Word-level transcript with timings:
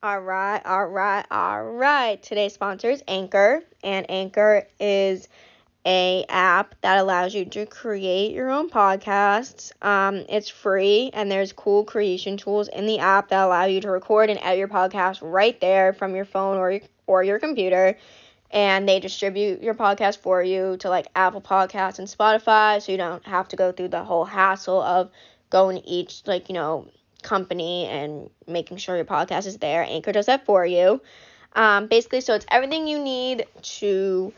All 0.00 0.20
right, 0.20 0.62
all 0.64 0.86
right, 0.86 1.26
all 1.28 1.64
right. 1.64 2.22
Today's 2.22 2.54
sponsor 2.54 2.88
is 2.88 3.02
Anchor, 3.08 3.64
and 3.82 4.06
Anchor 4.08 4.68
is 4.78 5.26
a 5.84 6.24
app 6.28 6.76
that 6.82 6.98
allows 6.98 7.34
you 7.34 7.44
to 7.46 7.66
create 7.66 8.32
your 8.32 8.48
own 8.48 8.70
podcasts. 8.70 9.72
Um, 9.84 10.24
it's 10.28 10.48
free, 10.48 11.10
and 11.14 11.28
there's 11.28 11.52
cool 11.52 11.82
creation 11.82 12.36
tools 12.36 12.68
in 12.68 12.86
the 12.86 13.00
app 13.00 13.30
that 13.30 13.44
allow 13.44 13.64
you 13.64 13.80
to 13.80 13.90
record 13.90 14.30
and 14.30 14.38
edit 14.40 14.58
your 14.60 14.68
podcast 14.68 15.18
right 15.20 15.60
there 15.60 15.92
from 15.92 16.14
your 16.14 16.24
phone 16.24 16.58
or 16.58 16.70
your, 16.70 16.82
or 17.08 17.24
your 17.24 17.40
computer. 17.40 17.98
And 18.52 18.88
they 18.88 19.00
distribute 19.00 19.62
your 19.64 19.74
podcast 19.74 20.18
for 20.18 20.40
you 20.40 20.76
to 20.76 20.90
like 20.90 21.08
Apple 21.16 21.40
Podcasts 21.40 21.98
and 21.98 22.06
Spotify, 22.06 22.80
so 22.80 22.92
you 22.92 22.98
don't 22.98 23.26
have 23.26 23.48
to 23.48 23.56
go 23.56 23.72
through 23.72 23.88
the 23.88 24.04
whole 24.04 24.24
hassle 24.24 24.80
of 24.80 25.10
going 25.50 25.78
each 25.78 26.22
like 26.24 26.48
you 26.48 26.54
know 26.54 26.88
company 27.22 27.86
and 27.86 28.30
making 28.46 28.76
sure 28.76 28.96
your 28.96 29.04
podcast 29.04 29.46
is 29.46 29.58
there. 29.58 29.82
Anchor 29.82 30.12
does 30.12 30.26
that 30.26 30.44
for 30.44 30.64
you. 30.64 31.00
Um, 31.54 31.86
basically, 31.86 32.20
so 32.20 32.34
it's 32.34 32.46
everything 32.50 32.86
you 32.86 32.98
need 32.98 33.46
to 33.62 34.32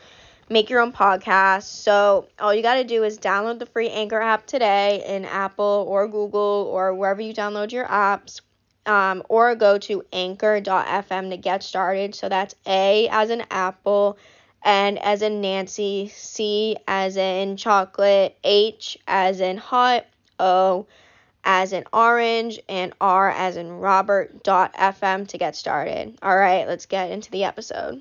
make 0.48 0.70
your 0.70 0.80
own 0.80 0.92
podcast. 0.92 1.62
So 1.62 2.26
all 2.38 2.54
you 2.54 2.62
got 2.62 2.74
to 2.74 2.84
do 2.84 3.04
is 3.04 3.18
download 3.18 3.58
the 3.58 3.66
free 3.66 3.88
Anchor 3.88 4.20
app 4.20 4.46
today 4.46 5.04
in 5.06 5.24
Apple 5.24 5.84
or 5.88 6.08
Google 6.08 6.68
or 6.72 6.94
wherever 6.94 7.20
you 7.20 7.34
download 7.34 7.72
your 7.72 7.86
apps. 7.86 8.40
Um, 8.86 9.22
or 9.28 9.54
go 9.54 9.76
to 9.76 10.02
anchor.fm 10.10 11.30
to 11.30 11.36
get 11.36 11.62
started. 11.62 12.14
So 12.14 12.30
that's 12.30 12.54
A 12.66 13.08
as 13.10 13.28
in 13.28 13.44
apple, 13.50 14.16
N 14.64 14.96
as 14.96 15.20
in 15.20 15.42
Nancy, 15.42 16.10
C 16.14 16.76
as 16.88 17.18
in 17.18 17.58
chocolate, 17.58 18.38
H 18.42 18.98
as 19.06 19.40
in 19.40 19.58
hot, 19.58 20.06
O 20.40 20.86
as 21.52 21.72
in 21.72 21.82
orange, 21.92 22.60
and 22.68 22.92
R 23.00 23.28
as 23.28 23.56
in 23.56 23.72
Robert 23.72 24.44
dot 24.44 24.72
FM 24.74 25.26
to 25.26 25.36
get 25.36 25.56
started. 25.56 26.16
All 26.22 26.36
right, 26.36 26.64
let's 26.68 26.86
get 26.86 27.10
into 27.10 27.28
the 27.32 27.42
episode. 27.42 28.00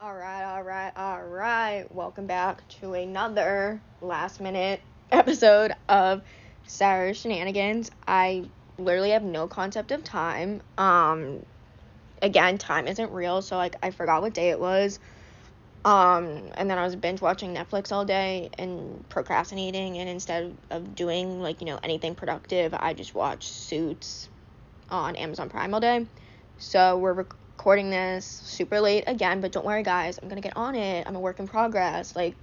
All 0.00 0.14
right, 0.14 0.44
all 0.44 0.62
right, 0.62 0.92
all 0.94 1.24
right. 1.24 1.86
Welcome 1.90 2.28
back 2.28 2.68
to 2.80 2.94
another 2.94 3.82
last 4.00 4.40
minute 4.40 4.80
episode 5.10 5.74
of 5.88 6.22
Sarah's 6.68 7.16
Shenanigans. 7.16 7.90
I 8.06 8.44
literally 8.78 9.10
have 9.10 9.24
no 9.24 9.48
concept 9.48 9.90
of 9.90 10.04
time. 10.04 10.60
Um, 10.78 11.44
again, 12.22 12.56
time 12.56 12.86
isn't 12.86 13.10
real, 13.10 13.42
so 13.42 13.56
like 13.56 13.74
I 13.82 13.90
forgot 13.90 14.22
what 14.22 14.32
day 14.32 14.50
it 14.50 14.60
was. 14.60 15.00
Um, 15.84 16.52
and 16.54 16.70
then 16.70 16.78
I 16.78 16.84
was 16.84 16.94
binge 16.94 17.20
watching 17.20 17.54
Netflix 17.54 17.90
all 17.90 18.04
day 18.04 18.50
and 18.56 19.04
procrastinating, 19.08 19.98
and 19.98 20.08
instead 20.08 20.56
of 20.70 20.94
doing 20.94 21.40
like 21.40 21.60
you 21.60 21.66
know 21.66 21.80
anything 21.82 22.14
productive, 22.14 22.72
I 22.72 22.94
just 22.94 23.14
watched 23.16 23.48
Suits 23.48 24.28
on 24.88 25.16
Amazon 25.16 25.48
Prime 25.48 25.74
all 25.74 25.80
day. 25.80 26.06
So 26.56 26.98
we're 26.98 27.14
recording 27.14 27.90
this 27.90 28.26
super 28.26 28.80
late 28.80 29.04
again, 29.08 29.40
but 29.40 29.50
don't 29.50 29.66
worry, 29.66 29.82
guys, 29.82 30.18
I'm 30.22 30.28
gonna 30.28 30.40
get 30.40 30.56
on 30.56 30.76
it. 30.76 31.04
I'm 31.06 31.16
a 31.16 31.20
work 31.20 31.40
in 31.40 31.48
progress. 31.48 32.14
Like, 32.14 32.36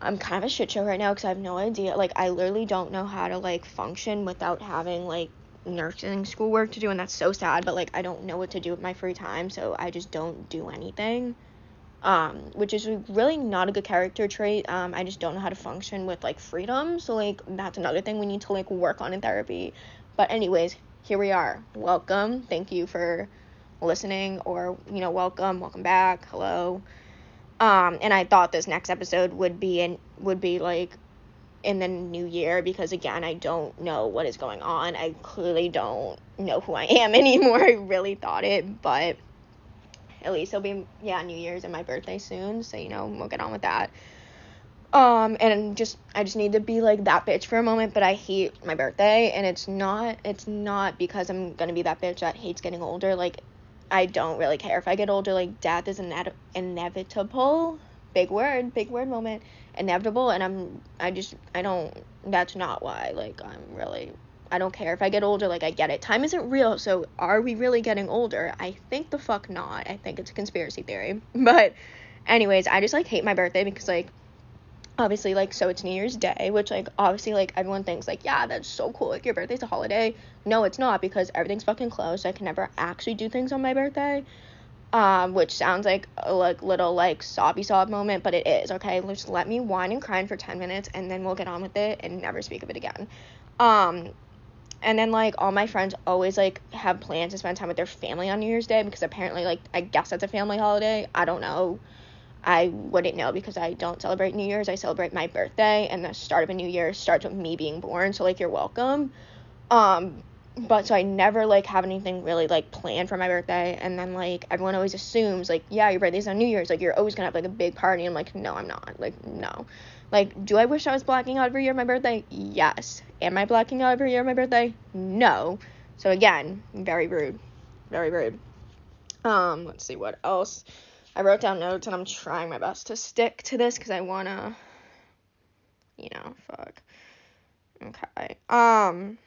I'm 0.00 0.16
kind 0.16 0.42
of 0.42 0.46
a 0.48 0.50
shit 0.50 0.70
show 0.70 0.84
right 0.84 0.98
now 0.98 1.12
because 1.12 1.26
I 1.26 1.28
have 1.28 1.38
no 1.38 1.58
idea. 1.58 1.94
Like, 1.94 2.12
I 2.16 2.30
literally 2.30 2.64
don't 2.64 2.90
know 2.90 3.04
how 3.04 3.28
to 3.28 3.36
like 3.36 3.66
function 3.66 4.24
without 4.24 4.62
having 4.62 5.06
like 5.06 5.30
nursing 5.66 6.24
school 6.24 6.50
work 6.50 6.72
to 6.72 6.80
do, 6.80 6.88
and 6.88 6.98
that's 7.00 7.14
so 7.14 7.32
sad. 7.32 7.66
But 7.66 7.74
like, 7.74 7.90
I 7.92 8.00
don't 8.00 8.24
know 8.24 8.38
what 8.38 8.52
to 8.52 8.60
do 8.60 8.70
with 8.70 8.80
my 8.80 8.94
free 8.94 9.12
time, 9.12 9.50
so 9.50 9.76
I 9.78 9.90
just 9.90 10.10
don't 10.10 10.48
do 10.48 10.70
anything 10.70 11.36
um, 12.02 12.36
which 12.54 12.72
is 12.74 12.88
really 13.08 13.36
not 13.36 13.68
a 13.68 13.72
good 13.72 13.84
character 13.84 14.28
trait. 14.28 14.68
Um, 14.68 14.94
I 14.94 15.04
just 15.04 15.20
don't 15.20 15.34
know 15.34 15.40
how 15.40 15.48
to 15.48 15.56
function 15.56 16.06
with 16.06 16.22
like 16.22 16.38
freedom. 16.38 17.00
So 17.00 17.14
like 17.14 17.40
that's 17.48 17.78
another 17.78 18.00
thing 18.00 18.18
we 18.18 18.26
need 18.26 18.42
to 18.42 18.52
like 18.52 18.70
work 18.70 19.00
on 19.00 19.12
in 19.12 19.20
therapy. 19.20 19.74
But 20.16 20.30
anyways, 20.30 20.76
here 21.02 21.18
we 21.18 21.32
are. 21.32 21.62
Welcome. 21.74 22.42
Thank 22.42 22.72
you 22.72 22.86
for 22.86 23.28
listening 23.80 24.40
or 24.40 24.76
you 24.92 25.00
know, 25.00 25.10
welcome, 25.10 25.60
welcome 25.60 25.82
back. 25.82 26.26
Hello. 26.28 26.82
Um, 27.60 27.98
and 28.00 28.14
I 28.14 28.24
thought 28.24 28.52
this 28.52 28.68
next 28.68 28.90
episode 28.90 29.32
would 29.32 29.58
be 29.58 29.80
in 29.80 29.98
would 30.20 30.40
be 30.40 30.60
like 30.60 30.96
in 31.64 31.80
the 31.80 31.88
new 31.88 32.24
year 32.24 32.62
because 32.62 32.92
again, 32.92 33.24
I 33.24 33.34
don't 33.34 33.78
know 33.80 34.06
what 34.06 34.26
is 34.26 34.36
going 34.36 34.62
on. 34.62 34.94
I 34.94 35.14
clearly 35.22 35.68
don't 35.68 36.18
know 36.38 36.60
who 36.60 36.74
I 36.74 36.84
am 36.84 37.14
anymore. 37.16 37.60
I 37.62 37.72
really 37.72 38.14
thought 38.14 38.44
it, 38.44 38.80
but 38.80 39.16
at 40.22 40.32
least 40.32 40.52
it'll 40.52 40.62
be 40.62 40.86
yeah 41.00 41.22
New 41.22 41.36
Year's 41.36 41.64
and 41.64 41.72
my 41.72 41.82
birthday 41.82 42.18
soon, 42.18 42.62
so 42.62 42.76
you 42.76 42.88
know 42.88 43.06
we'll 43.06 43.28
get 43.28 43.40
on 43.40 43.52
with 43.52 43.62
that. 43.62 43.92
Um, 44.92 45.36
and 45.40 45.76
just 45.76 45.98
I 46.14 46.24
just 46.24 46.36
need 46.36 46.52
to 46.52 46.60
be 46.60 46.80
like 46.80 47.04
that 47.04 47.26
bitch 47.26 47.44
for 47.44 47.58
a 47.58 47.62
moment, 47.62 47.92
but 47.94 48.02
I 48.02 48.14
hate 48.14 48.64
my 48.64 48.74
birthday, 48.74 49.32
and 49.32 49.46
it's 49.46 49.68
not 49.68 50.18
it's 50.24 50.46
not 50.46 50.98
because 50.98 51.28
I'm 51.30 51.54
gonna 51.54 51.74
be 51.74 51.82
that 51.82 52.00
bitch 52.00 52.20
that 52.20 52.36
hates 52.36 52.60
getting 52.62 52.82
older. 52.82 53.14
Like 53.14 53.42
I 53.90 54.06
don't 54.06 54.38
really 54.38 54.58
care 54.58 54.78
if 54.78 54.88
I 54.88 54.96
get 54.96 55.10
older. 55.10 55.34
Like 55.34 55.60
death 55.60 55.88
is 55.88 56.00
ine- 56.00 56.32
inevitable. 56.54 57.78
Big 58.14 58.30
word, 58.30 58.72
big 58.74 58.90
word 58.90 59.08
moment. 59.08 59.42
Inevitable, 59.74 60.30
and 60.30 60.42
I'm 60.42 60.82
I 60.98 61.10
just 61.10 61.34
I 61.54 61.62
don't. 61.62 61.94
That's 62.24 62.56
not 62.56 62.82
why. 62.82 63.12
Like 63.14 63.40
I'm 63.44 63.74
really 63.74 64.12
I 64.50 64.58
don't 64.58 64.72
care 64.72 64.94
if 64.94 65.02
I 65.02 65.08
get 65.08 65.22
older, 65.22 65.48
like 65.48 65.62
I 65.62 65.70
get 65.70 65.90
it. 65.90 66.02
Time 66.02 66.24
isn't 66.24 66.50
real, 66.50 66.78
so 66.78 67.06
are 67.18 67.40
we 67.40 67.54
really 67.54 67.80
getting 67.80 68.08
older? 68.08 68.54
I 68.58 68.76
think 68.90 69.10
the 69.10 69.18
fuck 69.18 69.50
not. 69.50 69.88
I 69.88 69.96
think 69.96 70.18
it's 70.18 70.30
a 70.30 70.34
conspiracy 70.34 70.82
theory. 70.82 71.20
But 71.34 71.74
anyways, 72.26 72.66
I 72.66 72.80
just 72.80 72.94
like 72.94 73.06
hate 73.06 73.24
my 73.24 73.34
birthday 73.34 73.64
because 73.64 73.88
like 73.88 74.08
obviously 74.98 75.34
like 75.34 75.54
so 75.54 75.68
it's 75.68 75.84
New 75.84 75.92
Year's 75.92 76.16
Day, 76.16 76.50
which 76.52 76.70
like 76.70 76.88
obviously 76.98 77.32
like 77.34 77.52
everyone 77.56 77.84
thinks 77.84 78.08
like 78.08 78.24
yeah, 78.24 78.46
that's 78.46 78.68
so 78.68 78.92
cool. 78.92 79.08
Like 79.08 79.24
your 79.24 79.34
birthday's 79.34 79.62
a 79.62 79.66
holiday. 79.66 80.14
No, 80.44 80.64
it's 80.64 80.78
not 80.78 81.00
because 81.00 81.30
everything's 81.34 81.64
fucking 81.64 81.90
closed. 81.90 82.22
So 82.22 82.28
I 82.28 82.32
can 82.32 82.44
never 82.44 82.70
actually 82.76 83.14
do 83.14 83.28
things 83.28 83.52
on 83.52 83.62
my 83.62 83.74
birthday. 83.74 84.24
Um, 84.90 85.34
which 85.34 85.52
sounds 85.54 85.84
like 85.84 86.08
a 86.16 86.32
like 86.32 86.62
little 86.62 86.94
like 86.94 87.22
sobby 87.22 87.62
sob 87.62 87.90
moment, 87.90 88.22
but 88.24 88.32
it 88.32 88.46
is, 88.46 88.70
okay? 88.70 89.02
Just 89.02 89.28
let 89.28 89.46
me 89.46 89.60
whine 89.60 89.92
and 89.92 90.00
cry 90.00 90.24
for 90.26 90.36
10 90.36 90.58
minutes 90.58 90.88
and 90.94 91.10
then 91.10 91.24
we'll 91.24 91.34
get 91.34 91.46
on 91.46 91.60
with 91.60 91.76
it 91.76 92.00
and 92.02 92.22
never 92.22 92.40
speak 92.40 92.62
of 92.62 92.70
it 92.70 92.76
again. 92.78 93.06
Um, 93.60 94.14
and 94.82 94.98
then 94.98 95.10
like 95.10 95.34
all 95.38 95.52
my 95.52 95.66
friends 95.66 95.94
always 96.06 96.36
like 96.36 96.62
have 96.72 97.00
plans 97.00 97.32
to 97.32 97.38
spend 97.38 97.56
time 97.56 97.68
with 97.68 97.76
their 97.76 97.86
family 97.86 98.30
on 98.30 98.40
New 98.40 98.46
Year's 98.46 98.66
Day 98.66 98.82
because 98.82 99.02
apparently 99.02 99.44
like 99.44 99.60
I 99.74 99.80
guess 99.82 100.10
that's 100.10 100.22
a 100.22 100.28
family 100.28 100.58
holiday. 100.58 101.06
I 101.14 101.24
don't 101.24 101.40
know. 101.40 101.80
I 102.44 102.68
wouldn't 102.68 103.16
know 103.16 103.32
because 103.32 103.56
I 103.56 103.74
don't 103.74 104.00
celebrate 104.00 104.34
New 104.34 104.46
Year's. 104.46 104.68
I 104.68 104.76
celebrate 104.76 105.12
my 105.12 105.26
birthday 105.26 105.88
and 105.90 106.04
the 106.04 106.14
start 106.14 106.44
of 106.44 106.50
a 106.50 106.54
new 106.54 106.68
year 106.68 106.94
starts 106.94 107.24
with 107.24 107.34
me 107.34 107.56
being 107.56 107.80
born. 107.80 108.12
So 108.12 108.24
like 108.24 108.40
you're 108.40 108.48
welcome. 108.50 109.12
Um 109.70 110.22
but 110.56 110.86
so 110.88 110.94
I 110.94 111.02
never 111.02 111.46
like 111.46 111.66
have 111.66 111.84
anything 111.84 112.24
really 112.24 112.48
like 112.48 112.72
planned 112.72 113.08
for 113.08 113.16
my 113.16 113.28
birthday 113.28 113.78
and 113.80 113.98
then 113.98 114.14
like 114.14 114.44
everyone 114.50 114.74
always 114.74 114.94
assumes 114.94 115.48
like 115.48 115.64
yeah 115.70 115.90
your 115.90 116.00
birthday's 116.00 116.26
on 116.28 116.38
New 116.38 116.46
Year's 116.48 116.70
like 116.70 116.80
you're 116.80 116.98
always 116.98 117.14
gonna 117.14 117.26
have 117.26 117.34
like 117.34 117.44
a 117.44 117.48
big 117.48 117.74
party. 117.76 118.04
I'm 118.04 118.14
like 118.14 118.34
no 118.34 118.54
I'm 118.54 118.68
not 118.68 118.96
like 118.98 119.24
no. 119.26 119.66
Like, 120.10 120.44
do 120.44 120.56
I 120.56 120.64
wish 120.64 120.86
I 120.86 120.92
was 120.92 121.02
blacking 121.02 121.36
out 121.38 121.46
every 121.46 121.64
year 121.64 121.74
my 121.74 121.84
birthday? 121.84 122.24
Yes. 122.30 123.02
Am 123.20 123.36
I 123.36 123.44
blacking 123.44 123.82
out 123.82 123.92
every 123.92 124.12
year 124.12 124.20
on 124.20 124.26
my 124.26 124.34
birthday? 124.34 124.72
No. 124.94 125.58
So 125.96 126.10
again, 126.10 126.62
very 126.72 127.08
rude. 127.08 127.38
Very 127.90 128.10
rude. 128.10 128.38
Um, 129.24 129.64
let's 129.64 129.84
see 129.84 129.96
what 129.96 130.18
else. 130.22 130.64
I 131.16 131.22
wrote 131.22 131.40
down 131.40 131.58
notes 131.58 131.86
and 131.86 131.96
I'm 131.96 132.04
trying 132.04 132.48
my 132.48 132.58
best 132.58 132.86
to 132.88 132.96
stick 132.96 133.42
to 133.44 133.58
this 133.58 133.76
because 133.76 133.90
I 133.90 134.02
wanna 134.02 134.56
you 135.96 136.08
know, 136.14 136.34
fuck. 136.46 136.80
Okay. 137.82 138.36
Um 138.48 139.18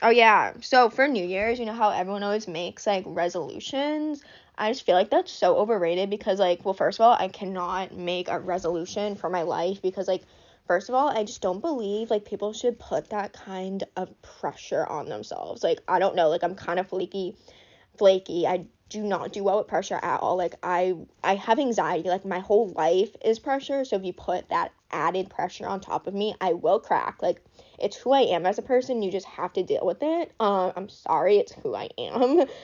Oh 0.00 0.10
yeah. 0.10 0.52
So 0.60 0.90
for 0.90 1.08
New 1.08 1.24
Year's, 1.24 1.58
you 1.58 1.66
know 1.66 1.72
how 1.72 1.90
everyone 1.90 2.22
always 2.22 2.46
makes 2.46 2.86
like 2.86 3.04
resolutions? 3.06 4.22
I 4.56 4.70
just 4.70 4.84
feel 4.84 4.94
like 4.94 5.10
that's 5.10 5.32
so 5.32 5.56
overrated 5.56 6.10
because 6.10 6.38
like, 6.38 6.64
well, 6.64 6.74
first 6.74 7.00
of 7.00 7.04
all, 7.04 7.16
I 7.18 7.28
cannot 7.28 7.96
make 7.96 8.28
a 8.28 8.38
resolution 8.38 9.16
for 9.16 9.30
my 9.30 9.42
life 9.42 9.82
because 9.82 10.06
like 10.06 10.22
first 10.68 10.88
of 10.88 10.94
all, 10.94 11.08
I 11.08 11.24
just 11.24 11.42
don't 11.42 11.60
believe 11.60 12.10
like 12.10 12.24
people 12.24 12.52
should 12.52 12.78
put 12.78 13.10
that 13.10 13.32
kind 13.32 13.82
of 13.96 14.10
pressure 14.22 14.86
on 14.86 15.08
themselves. 15.08 15.64
Like, 15.64 15.80
I 15.88 15.98
don't 15.98 16.14
know, 16.14 16.28
like 16.28 16.44
I'm 16.44 16.54
kind 16.54 16.78
of 16.78 16.88
flaky 16.88 17.34
flaky. 17.98 18.46
I 18.46 18.66
do 18.88 19.02
not 19.02 19.32
do 19.32 19.44
well 19.44 19.58
with 19.58 19.66
pressure 19.66 19.98
at 20.02 20.20
all. 20.20 20.36
Like 20.36 20.54
I 20.62 20.94
I 21.22 21.34
have 21.34 21.58
anxiety. 21.58 22.08
Like 22.08 22.24
my 22.24 22.38
whole 22.38 22.68
life 22.70 23.14
is 23.22 23.38
pressure. 23.38 23.84
So 23.84 23.96
if 23.96 24.04
you 24.04 24.12
put 24.12 24.48
that 24.48 24.72
added 24.90 25.28
pressure 25.28 25.66
on 25.66 25.80
top 25.80 26.06
of 26.06 26.14
me, 26.14 26.34
I 26.40 26.54
will 26.54 26.80
crack. 26.80 27.20
Like 27.20 27.42
it's 27.78 27.96
who 27.96 28.12
I 28.12 28.20
am 28.20 28.46
as 28.46 28.58
a 28.58 28.62
person. 28.62 29.02
You 29.02 29.10
just 29.10 29.26
have 29.26 29.52
to 29.54 29.62
deal 29.62 29.84
with 29.84 29.98
it. 30.02 30.32
Um, 30.40 30.72
I'm 30.76 30.88
sorry, 30.88 31.36
it's 31.36 31.52
who 31.52 31.74
I 31.74 31.88
am. 31.98 32.46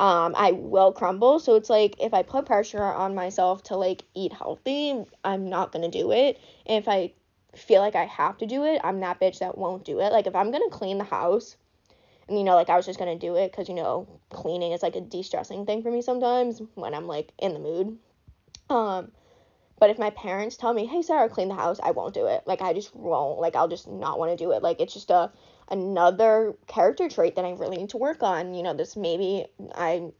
Um, 0.00 0.36
I 0.36 0.52
will 0.52 0.92
crumble. 0.92 1.40
So 1.40 1.56
it's 1.56 1.68
like 1.68 1.96
if 1.98 2.14
I 2.14 2.22
put 2.22 2.46
pressure 2.46 2.84
on 2.84 3.16
myself 3.16 3.64
to 3.64 3.76
like 3.76 4.04
eat 4.14 4.32
healthy, 4.32 5.04
I'm 5.24 5.48
not 5.48 5.72
gonna 5.72 5.90
do 5.90 6.12
it. 6.12 6.38
And 6.66 6.80
if 6.80 6.88
I 6.88 7.14
feel 7.58 7.80
like 7.80 7.94
I 7.96 8.06
have 8.06 8.38
to 8.38 8.46
do 8.46 8.64
it, 8.64 8.80
I'm 8.84 9.00
that 9.00 9.20
bitch 9.20 9.40
that 9.40 9.58
won't 9.58 9.84
do 9.84 10.00
it. 10.00 10.12
Like 10.12 10.26
if 10.26 10.34
I'm 10.34 10.50
gonna 10.50 10.70
clean 10.70 10.98
the 10.98 11.04
house, 11.04 11.56
and 12.28 12.38
you 12.38 12.44
know, 12.44 12.54
like 12.54 12.70
I 12.70 12.76
was 12.76 12.86
just 12.86 12.98
gonna 12.98 13.18
do 13.18 13.36
it 13.36 13.50
because 13.52 13.68
you 13.68 13.74
know, 13.74 14.08
cleaning 14.30 14.72
is 14.72 14.82
like 14.82 14.96
a 14.96 15.00
de-stressing 15.00 15.66
thing 15.66 15.82
for 15.82 15.90
me 15.90 16.02
sometimes 16.02 16.62
when 16.74 16.94
I'm 16.94 17.06
like 17.06 17.32
in 17.38 17.52
the 17.54 17.60
mood. 17.60 17.98
Um, 18.70 19.12
But 19.78 19.90
if 19.90 19.98
my 19.98 20.10
parents 20.10 20.56
tell 20.56 20.74
me, 20.74 20.86
"Hey 20.86 21.02
Sarah, 21.02 21.28
clean 21.28 21.48
the 21.48 21.54
house," 21.54 21.78
I 21.82 21.92
won't 21.92 22.14
do 22.14 22.26
it. 22.26 22.42
Like 22.46 22.60
I 22.62 22.72
just 22.72 22.94
won't. 22.94 23.40
Like 23.40 23.54
I'll 23.56 23.68
just 23.68 23.86
not 23.88 24.18
want 24.18 24.30
to 24.32 24.44
do 24.44 24.50
it. 24.52 24.62
Like 24.62 24.80
it's 24.80 24.94
just 24.94 25.10
a 25.10 25.30
another 25.70 26.54
character 26.66 27.08
trait 27.08 27.36
that 27.36 27.44
I 27.44 27.52
really 27.52 27.76
need 27.76 27.90
to 27.90 27.98
work 27.98 28.22
on. 28.22 28.54
You 28.54 28.62
know, 28.62 28.74
this 28.74 28.96
maybe 28.96 29.46
I 29.74 30.10